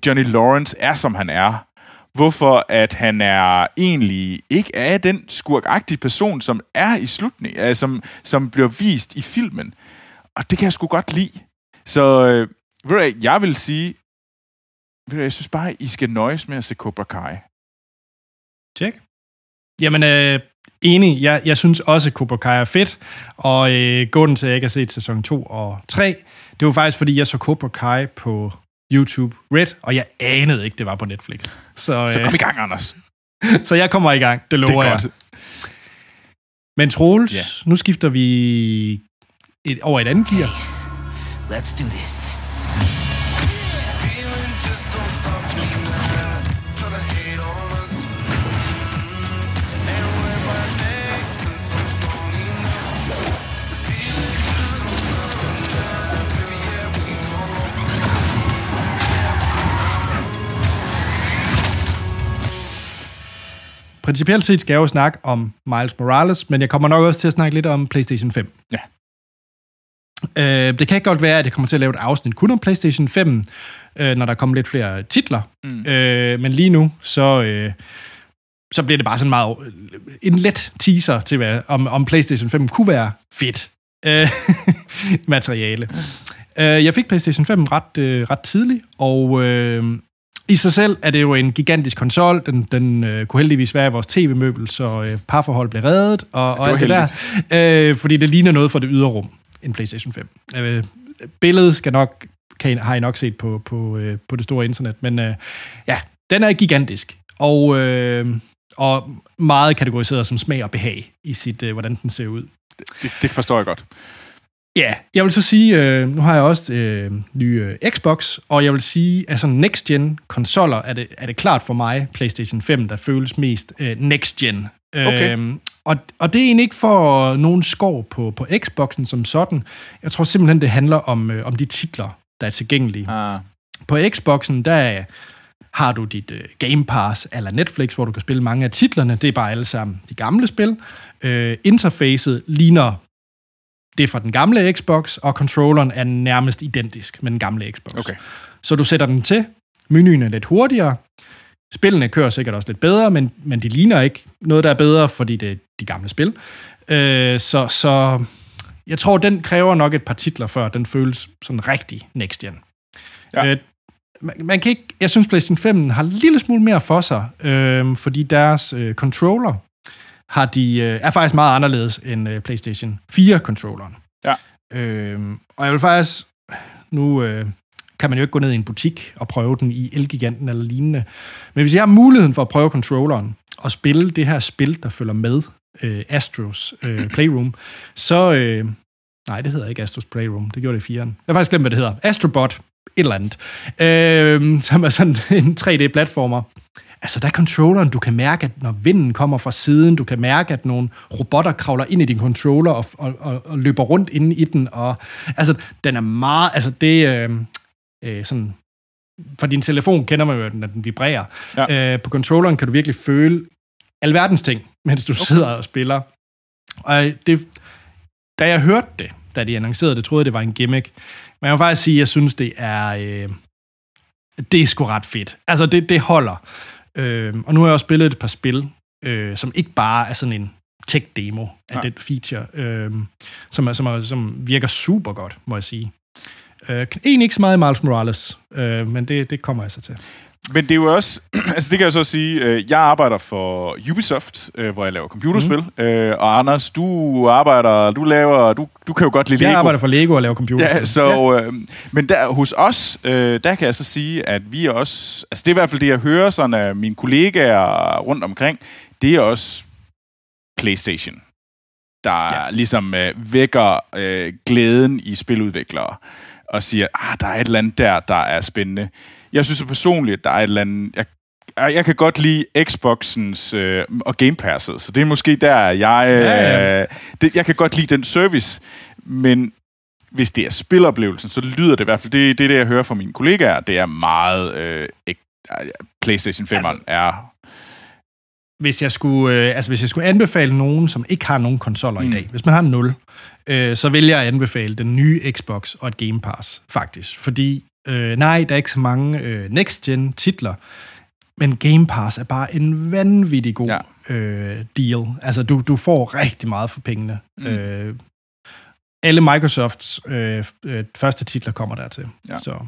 [0.06, 1.68] Johnny Lawrence er, som han er.
[2.14, 7.70] Hvorfor at han er egentlig ikke er den skurkagtige person, som er i slutningen, altså,
[7.70, 9.74] øh, som, som bliver vist i filmen.
[10.36, 11.40] Og det kan jeg sgu godt lide.
[11.86, 12.48] Så øh,
[12.88, 13.88] ved du, jeg vil sige,
[15.10, 17.36] ved du, jeg synes bare, I skal nøjes med at se Cobra Kai.
[18.78, 18.94] Tjek.
[19.82, 20.40] Jamen, øh,
[20.82, 21.22] enig.
[21.22, 23.00] Jeg, jeg synes også, at Cobra Kai er fedt,
[23.38, 26.16] og øh, grunden til, at jeg ikke har set sæson 2 og 3,
[26.60, 28.52] det var faktisk, fordi jeg så Cobra Kai på
[28.94, 31.50] YouTube Red, og jeg anede ikke, det var på Netflix.
[31.76, 32.96] Så, øh, så kom i gang, Anders.
[33.68, 35.04] så jeg kommer i gang, det lover det er godt.
[35.04, 35.12] jeg.
[36.78, 37.46] Men Troels, yeah.
[37.66, 38.94] nu skifter vi
[39.66, 40.50] et, over et andet gear.
[41.50, 42.23] Let's do this.
[64.04, 67.28] Principielt set skal jeg jo snakke om Miles Morales, men jeg kommer nok også til
[67.28, 68.52] at snakke lidt om PlayStation 5.
[68.72, 68.78] Ja.
[70.36, 72.60] Øh, det kan godt være, at jeg kommer til at lave et afsnit kun om
[72.60, 73.44] PlayStation 5,
[74.00, 75.42] øh, når der kommer lidt flere titler.
[75.64, 75.86] Mm.
[75.86, 77.72] Øh, men lige nu, så, øh,
[78.74, 79.58] så bliver det bare sådan meget
[80.22, 83.70] en let teaser til, hvad, om, om PlayStation 5 kunne være fedt
[84.06, 84.30] øh,
[85.28, 85.90] materiale.
[86.60, 90.00] Øh, jeg fik PlayStation 5 ret, øh, ret tidligt, og øh,
[90.48, 92.42] i sig selv er det jo en gigantisk konsol.
[92.46, 96.56] Den, den øh, kunne heldigvis være i vores tv-møbel, så øh, parforhold blev reddet, og,
[96.56, 97.90] og alt det der.
[97.90, 99.30] Øh, fordi det ligner noget for det ydre rum,
[99.62, 100.30] en PlayStation 5.
[100.56, 100.84] Øh,
[101.40, 102.26] billedet skal nok,
[102.60, 105.34] kan, har I nok set på, på, øh, på det store internet, men øh,
[105.88, 107.18] ja, den er gigantisk.
[107.40, 108.36] Og, øh,
[108.78, 112.44] og meget kategoriseret som smag og behag i sit, øh, hvordan den ser ud.
[113.02, 113.86] Det, det forstår jeg godt.
[114.76, 118.64] Ja, jeg vil så sige, øh, nu har jeg også øh, nye øh, Xbox, og
[118.64, 122.62] jeg vil sige, at sådan next-gen konsoller er det, er det klart for mig, PlayStation
[122.62, 124.68] 5, der føles mest øh, next-gen.
[124.96, 125.34] Okay.
[125.34, 129.64] Øhm, og, og det er egentlig ikke for nogen skår på, på Xboxen som sådan.
[130.04, 133.10] Jeg tror simpelthen, det handler om, øh, om de titler, der er tilgængelige.
[133.10, 133.40] Ah.
[133.88, 135.04] På Xboxen, der
[135.74, 139.16] har du dit øh, Game Pass eller Netflix, hvor du kan spille mange af titlerne.
[139.16, 140.78] Det er bare alle sammen de gamle spil.
[141.22, 142.94] Øh, interfacet ligner
[143.98, 147.94] det er fra den gamle Xbox, og controlleren er nærmest identisk med den gamle Xbox.
[147.94, 148.16] Okay.
[148.62, 149.46] Så du sætter den til,
[149.90, 150.96] menuen er lidt hurtigere,
[151.74, 155.10] spillene kører sikkert også lidt bedre, men, men de ligner ikke noget, der er bedre,
[155.10, 156.34] fordi det er de gamle spil.
[156.88, 158.24] Øh, så, så
[158.88, 162.60] jeg tror, den kræver nok et par titler, før den føles sådan rigtig next gen.
[163.34, 163.46] Ja.
[163.46, 163.58] Øh,
[164.22, 167.30] man, man kan ikke, jeg synes, PlayStation 5 har en lille smule mere for sig,
[167.44, 169.54] øh, fordi deres øh, controller
[170.34, 173.96] har de, øh, er faktisk meget anderledes end øh, PlayStation 4-controlleren.
[174.26, 174.36] Ja.
[174.74, 176.26] Øhm, og jeg vil faktisk...
[176.92, 177.46] Nu øh,
[178.00, 180.64] kan man jo ikke gå ned i en butik og prøve den i Elgiganten eller
[180.64, 181.04] lignende.
[181.54, 184.90] Men hvis jeg har muligheden for at prøve controlleren og spille det her spil, der
[184.90, 185.42] følger med,
[185.84, 187.54] øh, Astros øh, Playroom,
[187.96, 188.34] så...
[188.34, 188.66] Øh,
[189.28, 190.50] nej, det hedder ikke Astros Playroom.
[190.50, 191.00] Det gjorde det i 4'eren.
[191.00, 191.96] Jeg har faktisk glemt, hvad det hedder.
[192.04, 192.54] Astrobot
[192.96, 193.38] et eller andet.
[193.82, 196.42] Øh, som er sådan en 3D-platformer
[197.04, 200.22] altså der er controlleren, du kan mærke, at når vinden kommer fra siden, du kan
[200.22, 200.90] mærke, at nogle
[201.20, 204.70] robotter kravler ind i din controller og, og, og, og løber rundt inde i den,
[204.72, 204.98] og
[205.38, 207.32] altså, den er meget, altså det, øh,
[208.04, 208.54] øh, sådan,
[209.40, 211.26] for din telefon kender man jo, når den vibrerer.
[211.58, 211.94] Ja.
[211.94, 213.46] Øh, på controlleren kan du virkelig føle
[214.02, 215.26] alverdens ting, mens du okay.
[215.26, 216.02] sidder og spiller.
[216.78, 217.48] Og det,
[218.40, 220.92] da jeg hørte det, da de annoncerede det, troede jeg, det var en gimmick.
[221.42, 223.24] Men jeg vil faktisk sige, at jeg synes, det er...
[223.24, 223.30] Øh,
[224.52, 225.38] det er sgu ret fedt.
[225.48, 226.36] Altså, det, det holder.
[226.98, 228.70] Øh, og nu har jeg også spillet et par spil,
[229.04, 230.54] øh, som ikke bare er sådan en
[230.88, 231.82] tech-demo af ja.
[231.82, 232.92] den feature, øh,
[233.52, 235.92] som, er, som, er, som virker super godt, må jeg sige.
[236.70, 239.82] Øh, egentlig ikke så meget i Miles Morales, øh, men det, det kommer jeg så
[239.82, 239.98] til.
[240.52, 241.20] Men det er jo også,
[241.56, 245.08] altså det kan jeg så sige, øh, jeg arbejder for Ubisoft, øh, hvor jeg laver
[245.08, 245.84] computerspil, mm.
[245.84, 249.50] øh, og Anders, du arbejder, du laver, du, du kan jo godt lide Lego.
[249.50, 250.80] Jeg arbejder for Lego og laver computerspil.
[250.80, 251.46] Ja, så, ja.
[251.46, 251.54] Øh,
[251.92, 255.42] men der, hos os, øh, der kan jeg så sige, at vi er også, altså
[255.42, 258.60] det er i hvert fald det, jeg hører sådan af mine kollegaer rundt omkring,
[259.02, 259.64] det er også
[260.58, 261.16] PlayStation,
[262.04, 262.50] der ja.
[262.50, 265.96] ligesom øh, vækker øh, glæden i spiludviklere,
[266.50, 268.90] og siger, ah, der er et eller andet der, der er spændende
[269.34, 270.96] jeg synes personligt, at der er et eller andet...
[270.96, 271.06] Jeg,
[271.74, 276.08] jeg kan godt lide Xboxens øh, og Game Passet, så det er måske der, jeg...
[276.12, 276.82] Øh, ja, ja.
[276.82, 276.88] Øh,
[277.22, 278.62] det, jeg kan godt lide den service,
[279.06, 279.54] men
[280.12, 282.12] hvis det er spiloplevelsen, så lyder det i hvert fald...
[282.12, 284.56] Det, det, det jeg hører fra mine kollegaer, det er meget...
[284.56, 284.88] Øh,
[286.02, 287.34] PlayStation 5 altså, er
[288.60, 292.02] hvis jeg skulle, øh, altså hvis jeg skulle anbefale nogen, som ikke har nogen konsoller
[292.02, 292.08] mm.
[292.08, 292.94] i dag, hvis man har 0,
[293.48, 297.20] øh, så vil jeg anbefale den nye Xbox og et Game Pass, faktisk.
[297.20, 300.54] Fordi Øh, nej, der er ikke så mange øh, next-gen titler,
[301.38, 304.14] men Game Pass er bare en vanvittig god ja.
[304.16, 305.06] øh, deal.
[305.22, 307.20] Altså, du, du får rigtig meget for pengene.
[307.38, 307.46] Mm.
[307.46, 307.96] Øh,
[309.04, 312.08] alle Microsofts øh, øh, første titler kommer dertil.
[312.30, 312.38] Ja.
[312.38, 312.60] Så.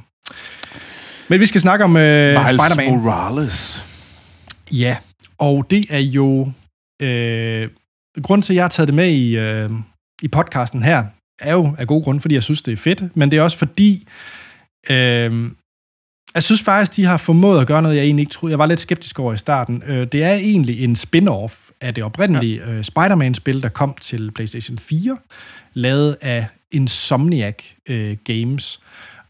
[1.30, 2.98] Men vi skal snakke om øh, Miles Spider-Man.
[2.98, 3.86] Morales.
[4.72, 4.98] Ja,
[5.38, 6.52] og det er jo...
[7.02, 7.70] Øh,
[8.24, 9.70] grund til, at jeg har taget det med i, øh,
[10.22, 11.04] i podcasten her,
[11.40, 13.58] er jo af god grund, fordi jeg synes, det er fedt, men det er også
[13.58, 14.08] fordi,
[14.90, 15.52] øh,
[16.36, 18.52] jeg synes faktisk, de har formået at gøre noget, jeg egentlig ikke troede.
[18.52, 19.84] Jeg var lidt skeptisk over i starten.
[19.88, 22.72] Øh, det er egentlig en spin-off af det oprindelige ja.
[22.72, 25.18] øh, Spider-Man-spil, der kom til PlayStation 4,
[25.74, 28.80] lavet af Insomniac øh, Games.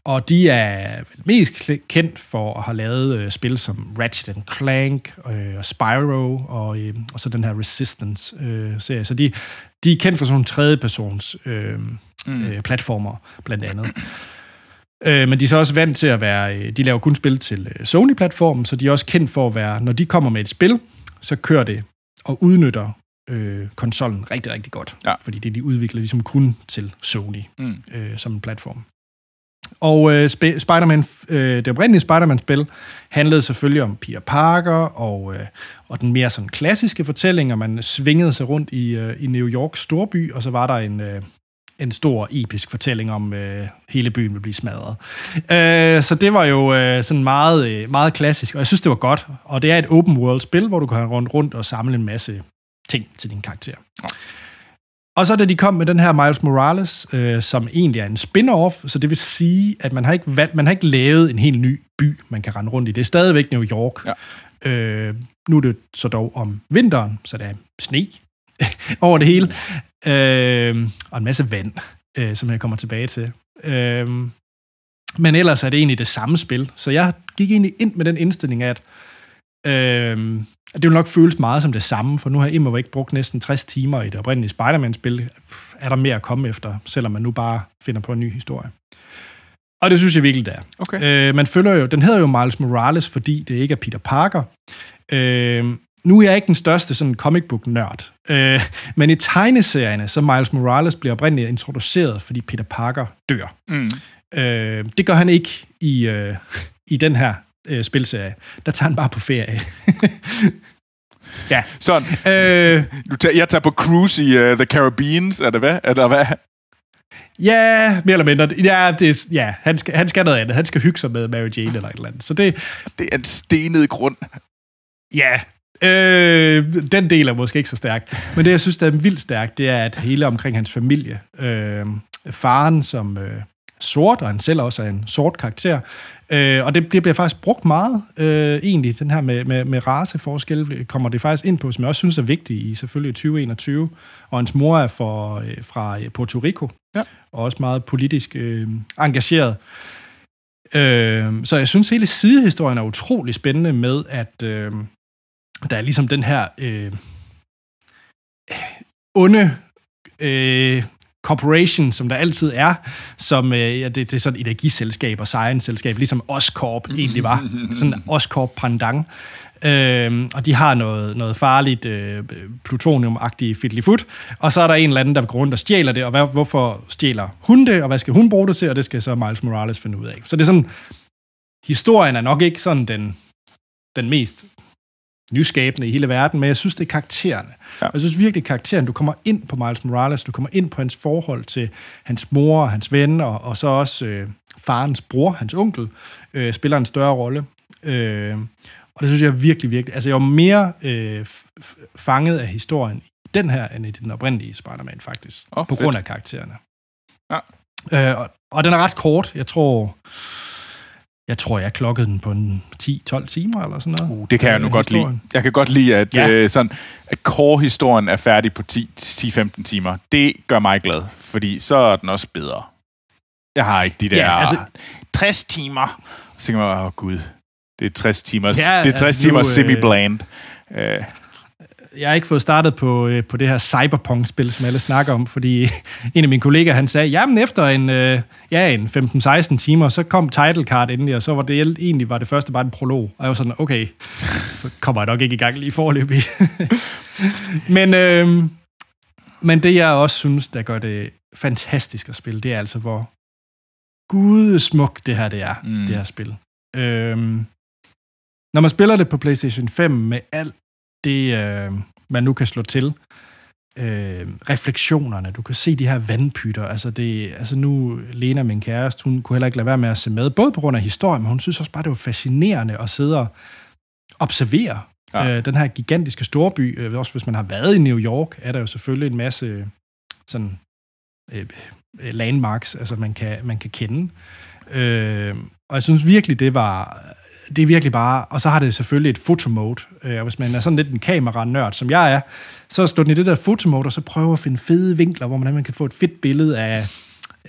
[0.04, 5.58] Og de er mest kendt for at have lavet øh, spil som Ratchet Clank øh,
[5.58, 9.00] og Spyro og, øh, og så den her Resistance-serie.
[9.00, 9.32] Øh, så de,
[9.84, 11.78] de er kendt for sådan nogle tredjepersons øh,
[12.26, 12.46] mm.
[12.46, 13.86] øh, platformer, blandt andet.
[15.04, 16.58] Øh, men de er så også vant til at være...
[16.58, 19.54] Øh, de laver kun spil til øh, Sony-platformen, så de er også kendt for at
[19.54, 19.80] være...
[19.80, 20.80] Når de kommer med et spil,
[21.20, 21.84] så kører det
[22.24, 22.90] og udnytter
[23.30, 24.96] øh, konsollen rigtig, rigtig godt.
[25.04, 25.14] Ja.
[25.20, 27.82] Fordi det de udvikler ligesom kun til Sony mm.
[27.94, 28.84] øh, som en platform.
[29.80, 32.66] Og øh, Sp- Spider-Man, øh, det oprindelige Spider-Man-spil
[33.08, 35.46] handlede selvfølgelig om Peter Parker og, øh,
[35.88, 39.48] og den mere sådan klassiske fortælling, og man svingede sig rundt i, øh, i New
[39.48, 41.22] York storby, og så var der en, øh,
[41.78, 44.96] en stor episk fortælling om øh, hele byen vil blive smadret.
[45.36, 48.90] Øh, så det var jo øh, sådan meget, øh, meget klassisk, og jeg synes, det
[48.90, 49.26] var godt.
[49.44, 52.04] Og det er et open world spil, hvor du kan rundt rundt og samle en
[52.04, 52.42] masse
[52.88, 53.74] ting til din karakter.
[54.02, 54.08] Ja.
[55.16, 58.16] Og så da de kom med den her Miles Morales, øh, som egentlig er en
[58.16, 61.38] spin-off, så det vil sige, at man har, ikke valgt, man har ikke lavet en
[61.38, 62.92] helt ny by, man kan rende rundt i.
[62.92, 64.06] Det er stadigvæk New York.
[64.06, 64.70] Ja.
[64.70, 65.14] Øh,
[65.48, 68.06] nu er det så dog om vinteren, så der er sne
[69.00, 69.54] over det hele.
[70.06, 71.72] Øh, og en masse vand,
[72.18, 73.32] øh, som jeg kommer tilbage til.
[73.64, 74.08] Øh,
[75.18, 76.70] men ellers er det egentlig det samme spil.
[76.76, 78.82] Så jeg gik egentlig ind med den indstilling, at
[79.66, 80.16] øh,
[80.74, 83.40] det vil nok føles meget som det samme, for nu har jeg ikke brugt næsten
[83.40, 85.30] 60 timer i det oprindelige Spider-Man-spil.
[85.78, 88.70] Er der mere at komme efter, selvom man nu bare finder på en ny historie.
[89.82, 90.62] Og det synes jeg virkelig, det er.
[90.78, 91.28] Okay.
[91.28, 94.42] Øh, man følger jo, den hedder jo Miles Morales, fordi det ikke er Peter Parker.
[95.12, 98.60] Øh, nu er jeg ikke den største sådan comic book nørd, øh,
[98.96, 103.54] men i tegneserierne, så Miles Morales bliver oprindeligt introduceret, fordi Peter Parker dør.
[103.68, 103.90] Mm.
[104.34, 106.36] Øh, det gør han ikke i, øh,
[106.86, 107.34] i den her
[107.68, 108.34] øh, spilserie.
[108.66, 109.60] Der tager han bare på ferie.
[111.54, 111.62] ja.
[111.80, 112.08] Sådan.
[112.32, 115.78] Øh, du tager, jeg tager på cruise i uh, The Caribbeans, er det hvad?
[115.84, 116.26] Er det hvad?
[117.38, 118.48] Ja, mere eller mindre.
[118.64, 120.56] Ja, det er, ja han, skal, han skal noget andet.
[120.56, 122.22] Han skal hygge sig med Mary Jane eller et eller andet.
[122.22, 122.56] Så det,
[122.98, 124.16] det er en stenet grund.
[125.14, 125.40] Ja,
[125.82, 128.14] Øh, den del er måske ikke så stærk.
[128.36, 131.20] Men det, jeg synes, der er vildt stærkt, det er, at hele omkring hans familie,
[131.38, 131.86] øh,
[132.30, 133.40] faren som øh,
[133.80, 135.80] sort, og han selv også er en sort karakter,
[136.30, 139.86] øh, og det, det bliver faktisk brugt meget, øh, egentlig, den her med, med, med
[139.86, 143.88] raceforskel, kommer det faktisk ind på, som jeg også synes er vigtigt i selvfølgelig 2021,
[144.30, 147.02] og hans mor er for, øh, fra Puerto Rico, ja.
[147.32, 148.68] og også meget politisk øh,
[149.00, 149.56] engageret.
[150.74, 154.42] Øh, så jeg synes, hele sidehistorien er utrolig spændende med, at...
[154.42, 154.72] Øh,
[155.70, 156.92] der er ligesom den her øh,
[159.14, 159.56] onde
[160.18, 160.84] øh,
[161.22, 162.74] corporation, som der altid er,
[163.16, 167.48] som øh, ja, det, det er sådan et energiselskab og science-selskab, ligesom Oscorp egentlig var.
[167.78, 169.06] Sådan Oscorp Pandang.
[169.64, 172.24] Øh, og de har noget, noget farligt øh,
[172.64, 174.06] plutonium-agtigt fiddlyfoot,
[174.38, 176.26] og så er der en eller anden, der går rundt og stjæler det, og hvad,
[176.32, 179.14] hvorfor stjæler hun det, og hvad skal hun bruge det til, og det skal så
[179.14, 180.22] Miles Morales finde ud af.
[180.24, 180.70] Så det er sådan,
[181.66, 183.16] historien er nok ikke sådan den,
[183.96, 184.44] den mest
[185.32, 187.48] nyskabende i hele verden, men jeg synes, det er karaktererne.
[187.82, 187.88] Ja.
[187.92, 190.96] Jeg synes virkelig, karakteren, du kommer ind på Miles Morales, du kommer ind på hans
[190.96, 191.70] forhold til
[192.04, 195.88] hans mor og hans ven, og, og så også øh, farens bror, hans onkel,
[196.34, 197.44] øh, spiller en større rolle.
[197.82, 198.38] Øh,
[198.94, 199.94] og det synes jeg virkelig, virkelig...
[199.94, 201.26] Altså, jeg var mere øh,
[201.96, 205.46] fanget af historien i den her, end i den oprindelige Spider-Man, faktisk.
[205.50, 205.84] Oh, på fedt.
[205.84, 206.54] grund af karaktererne.
[207.30, 208.10] Ja.
[208.10, 209.32] Øh, og, og den er ret kort.
[209.34, 209.96] Jeg tror
[211.28, 214.10] jeg tror, jeg klokkede den på en 10-12 timer eller sådan noget.
[214.10, 215.20] Uh, det kan jeg nu godt lide.
[215.34, 216.30] Jeg kan godt lide, at, ja.
[216.30, 216.70] øh, sådan,
[217.06, 219.96] at core-historien er færdig på 10-15 timer.
[220.12, 222.62] Det gør mig glad, fordi så er den også bedre.
[223.56, 224.56] Jeg har ikke de der ja, altså,
[225.14, 226.00] 60 timer.
[226.38, 227.18] Så tænker man, åh oh, gud,
[227.78, 230.18] det er 60 timer, ja, det er 60 altså, timer semi-bland.
[230.70, 231.04] Øh,
[231.98, 235.26] jeg har ikke fået startet på, øh, på det her Cyberpunk-spil, som alle snakker om,
[235.26, 235.62] fordi
[236.14, 240.02] en af mine kollegaer, han sagde, jamen efter en, øh, ja, en 15-16 timer, så
[240.02, 243.12] kom title card endelig, og så var det egentlig var det første bare en prolog.
[243.18, 243.86] Og jeg var sådan, okay,
[244.62, 246.22] så kommer jeg nok ikke i gang lige forløbig.
[247.76, 248.44] men, øh,
[249.40, 253.10] men det, jeg også synes, der gør det fantastisk at spille, det er altså, hvor
[254.08, 255.86] gudesmuk det her det er, mm.
[255.86, 256.36] det her spil.
[256.76, 257.16] Øh,
[258.54, 260.54] når man spiller det på PlayStation 5 med alt
[261.04, 261.72] det, øh,
[262.08, 262.92] man nu kan slå til.
[263.78, 269.04] Øh, refleksionerne, du kan se de her vandpytter, altså, det, altså nu, Lena, min kæreste,
[269.04, 271.22] hun kunne heller ikke lade være med at se med, både på grund af historien,
[271.22, 273.26] men hun synes også bare, det var fascinerende at sidde og
[274.18, 274.80] observere
[275.14, 275.36] Ja.
[275.36, 278.52] Øh, den her gigantiske storby, øh, også hvis man har været i New York, er
[278.52, 279.68] der jo selvfølgelig en masse
[280.28, 280.60] sådan
[281.32, 281.46] øh,
[282.00, 284.10] landmarks, altså man kan, man kan kende.
[284.70, 285.36] Øh,
[285.68, 287.04] og jeg synes virkelig, det var
[287.56, 290.54] det er virkelig bare, og så har det selvfølgelig et fotomode, øh, og hvis man
[290.54, 292.20] er sådan lidt en kameranørd, som jeg er,
[292.70, 295.36] så står den i det der fotomode, og så prøver at finde fede vinkler, hvor
[295.36, 296.78] man, man kan få et fedt billede af,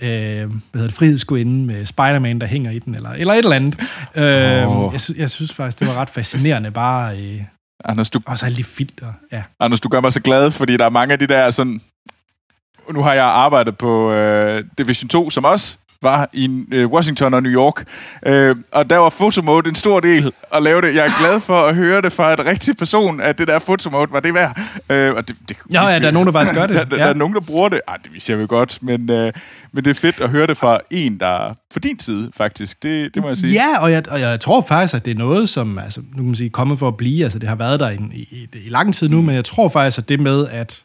[0.00, 3.56] øh, hvad hedder det, frihedsgudinde med Spider-Man, der hænger i den, eller, eller et eller
[3.56, 3.80] andet.
[4.16, 4.92] Øh, oh.
[4.92, 7.18] jeg, sy- jeg synes faktisk, det var ret fascinerende, bare...
[7.18, 7.42] Øh,
[7.84, 8.20] Anders, du...
[8.26, 9.42] Og så alle de filter, ja.
[9.60, 11.80] Anders, du gør mig så glad, fordi der er mange af de der sådan...
[12.90, 17.42] Nu har jeg arbejdet på øh, Division 2, som også var i øh, Washington og
[17.42, 17.84] New York.
[18.26, 20.94] Øh, og der var fotomode en stor del at lave det.
[20.94, 24.12] Jeg er glad for at høre det fra et rigtig person, at det der fotomode
[24.12, 24.60] var det værd.
[24.90, 26.76] Øh, og det, det, ja, ja, der er nogen, der faktisk gør det.
[26.76, 27.02] der, der, ja.
[27.02, 27.80] der er nogen, der bruger det.
[27.88, 29.32] Ej, det viser jeg jo godt, men, øh,
[29.72, 32.82] men det er fedt at høre det fra en, der er for din side, faktisk.
[32.82, 33.52] Det, det må jeg sige.
[33.52, 36.24] Ja, og jeg, og jeg tror faktisk, at det er noget, som altså, nu kan
[36.24, 37.24] man sige, kommet for at blive.
[37.24, 39.26] Altså, det har været der i, i, i lang tid nu, mm.
[39.26, 40.82] men jeg tror faktisk, at det med, at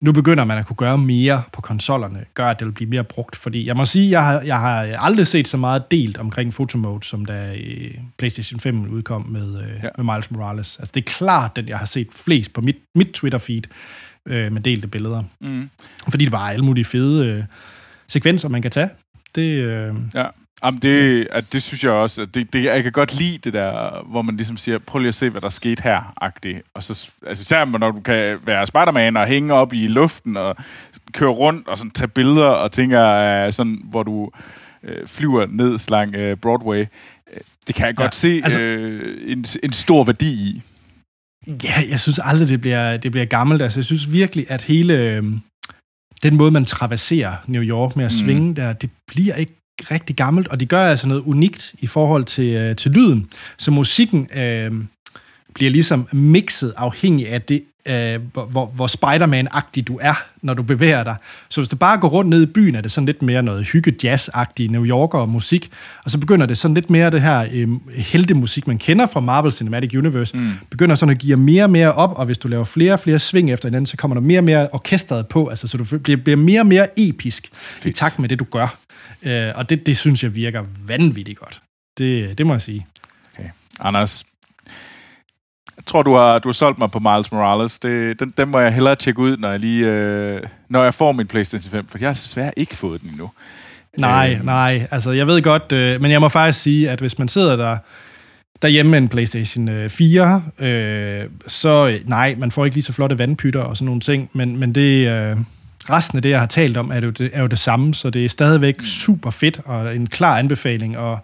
[0.00, 3.04] nu begynder man at kunne gøre mere på konsollerne, gør, at det vil blive mere
[3.04, 3.36] brugt.
[3.36, 7.06] Fordi jeg må sige, jeg har, jeg har aldrig set så meget delt omkring fotomode,
[7.06, 7.56] som da
[8.18, 9.88] PlayStation 5 udkom med, øh, ja.
[10.02, 10.76] med Miles Morales.
[10.78, 13.62] Altså det er klart, at jeg har set flest på mit, mit Twitter-feed
[14.26, 15.22] øh, med delte billeder.
[15.40, 15.70] Mm.
[16.08, 17.44] Fordi det var alle mulige fede øh,
[18.08, 18.90] sekvenser, man kan tage.
[19.34, 20.26] Det, øh, ja.
[20.64, 23.52] Jamen det, at det synes jeg også, at det, det, jeg kan godt lide det
[23.52, 26.62] der, hvor man ligesom siger, prøv lige at se, hvad der skete her, agtigt.
[26.74, 30.56] Og så, altså især når du kan være Spider-Man og hænge op i luften og
[31.12, 34.30] køre rundt og sådan tage billeder og tænker, sådan, hvor du
[34.82, 36.80] uh, flyver ned lang uh, Broadway.
[36.80, 40.62] Uh, det kan jeg ja, godt se altså, uh, en, en stor værdi i.
[41.64, 43.62] Ja, jeg synes aldrig, det bliver, det bliver gammelt.
[43.62, 44.98] Altså jeg synes virkelig, at hele...
[44.98, 45.24] Øh,
[46.22, 48.24] den måde, man traverserer New York med at mm.
[48.24, 49.52] svinge der, det bliver ikke
[49.90, 53.26] rigtig gammelt, og de gør altså noget unikt i forhold til, øh, til lyden.
[53.56, 54.72] Så musikken øh,
[55.54, 61.04] bliver ligesom mixet afhængig af det, øh, hvor, hvor Spider-Man-agtig du er, når du bevæger
[61.04, 61.16] dig.
[61.48, 63.66] Så hvis du bare går rundt ned i byen, er det sådan lidt mere noget
[63.66, 65.70] hygge-jazz-agtig New Yorker musik,
[66.04, 69.52] og så begynder det sådan lidt mere det her øh, heltemusik, man kender fra Marvel
[69.52, 70.50] Cinematic Universe, mm.
[70.70, 73.18] begynder sådan at give mere og mere op, og hvis du laver flere og flere
[73.18, 76.16] sving efter hinanden, så kommer der mere og mere orkestret på, altså så du bliver,
[76.16, 77.86] bliver mere og mere episk Fedt.
[77.86, 78.78] i takt med det, du gør.
[79.22, 81.60] Øh, og det, det synes jeg virker vanvittigt godt.
[81.98, 82.86] Det, det må jeg sige.
[83.38, 83.48] Okay.
[83.80, 84.24] Anders,
[85.76, 87.78] jeg tror, du har, du har solgt mig på Miles Morales.
[87.78, 91.12] Det, den, den må jeg hellere tjekke ud, når jeg, lige, øh, når jeg får
[91.12, 93.30] min PlayStation 5, for jeg har desværre ikke fået den endnu.
[93.98, 94.46] Nej, øh.
[94.46, 94.86] nej.
[94.90, 97.76] Altså, jeg ved godt, øh, men jeg må faktisk sige, at hvis man sidder der
[98.62, 103.60] derhjemme med en PlayStation 4, øh, så nej, man får ikke lige så flotte vandpytter
[103.60, 105.08] og sådan nogle ting, men, men det...
[105.08, 105.36] Øh,
[105.90, 108.10] resten af det, jeg har talt om, er jo det, er jo det samme, så
[108.10, 111.18] det er stadigvæk super fedt og en klar anbefaling at,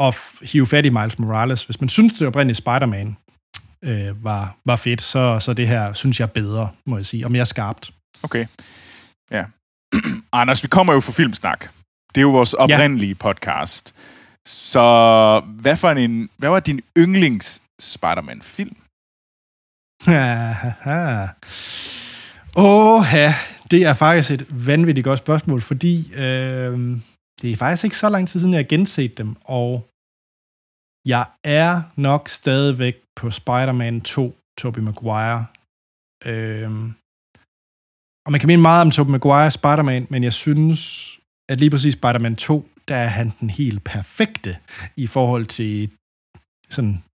[0.00, 1.64] at hive fat i Miles Morales.
[1.64, 3.16] Hvis man synes, det oprindelige Spider-Man
[3.84, 7.26] øh, var, var fedt, så, så det her synes jeg er bedre, må jeg sige,
[7.26, 7.92] og mere skarpt.
[8.22, 8.46] Okay.
[9.30, 9.44] Ja.
[10.32, 11.68] Anders, vi kommer jo fra Filmsnak.
[12.14, 13.14] Det er jo vores oprindelige ja.
[13.14, 13.94] podcast.
[14.46, 18.76] Så hvad, for en, hvad var din yndlings Spider-Man-film?
[22.56, 23.34] Åh, ja.
[23.70, 27.00] Det er faktisk et vanvittigt godt spørgsmål, fordi øh,
[27.40, 29.88] det er faktisk ikke så lang tid siden, jeg har genset dem, og
[31.06, 35.46] jeg er nok stadigvæk på Spider-Man 2, Tobey Maguire.
[36.26, 36.70] Øh,
[38.24, 40.80] og man kan mene meget om Tobey Maguire Spider-Man, men jeg synes,
[41.50, 44.56] at lige præcis Spider-Man 2, der er han den helt perfekte
[44.96, 45.90] i forhold til
[46.70, 47.04] sådan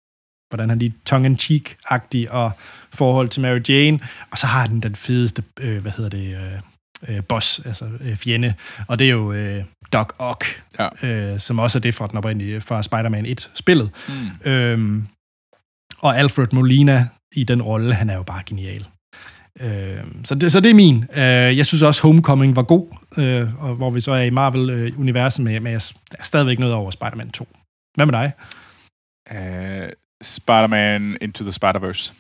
[0.57, 2.51] hvordan han lige tongue-in-cheek-agtig og
[2.95, 7.17] forhold til Mary Jane, og så har den den fedeste, øh, hvad hedder det, øh,
[7.17, 8.55] øh, boss, altså øh, fjende,
[8.89, 11.07] og det er jo øh, Doc Ock, ja.
[11.07, 13.91] øh, som også er det fra den oprindelige, fra Spider-Man 1-spillet.
[14.09, 14.51] Mm.
[14.51, 15.07] Øhm,
[15.99, 18.87] og Alfred Molina i den rolle, han er jo bare genial.
[19.61, 21.05] Øh, så, det, så det er min.
[21.17, 25.45] Øh, jeg synes også, Homecoming var god, øh, og hvor vi så er i Marvel-universet,
[25.45, 25.83] men, men jeg
[26.19, 27.49] er stadigvæk noget over Spider-Man 2.
[27.95, 28.33] Hvad med dig?
[29.31, 29.89] Uh,
[30.27, 32.13] Spider-Man Into the Spider-Verse.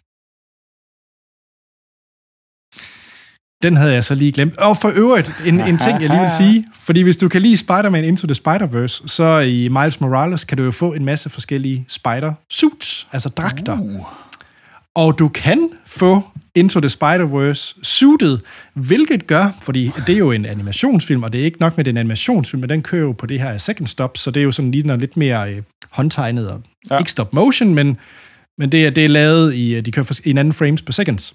[3.62, 4.57] Den havde jeg så lige glemt.
[4.57, 6.65] Og for øvrigt, en, en ting, jeg lige vil sige.
[6.87, 10.65] Fordi hvis du kan lide Spider-Man Into the Spider-Verse, så i Miles Morales kan du
[10.65, 13.79] jo få en masse forskellige spider-suits, altså dragter.
[13.79, 14.07] Uh.
[14.94, 16.23] Og du kan få
[16.57, 18.38] Into the Spider-Verse suited,
[18.75, 21.96] hvilket gør, fordi det er jo en animationsfilm, og det er ikke nok med den
[21.96, 24.71] animationsfilm, men den kører jo på det her second stop, så det er jo sådan
[24.71, 26.98] lige lidt mere øh, håndtegnet, og ja.
[26.98, 27.96] ikke stop motion, men,
[28.59, 31.35] men det, er, det er lavet i, de kører i en anden frames per seconds.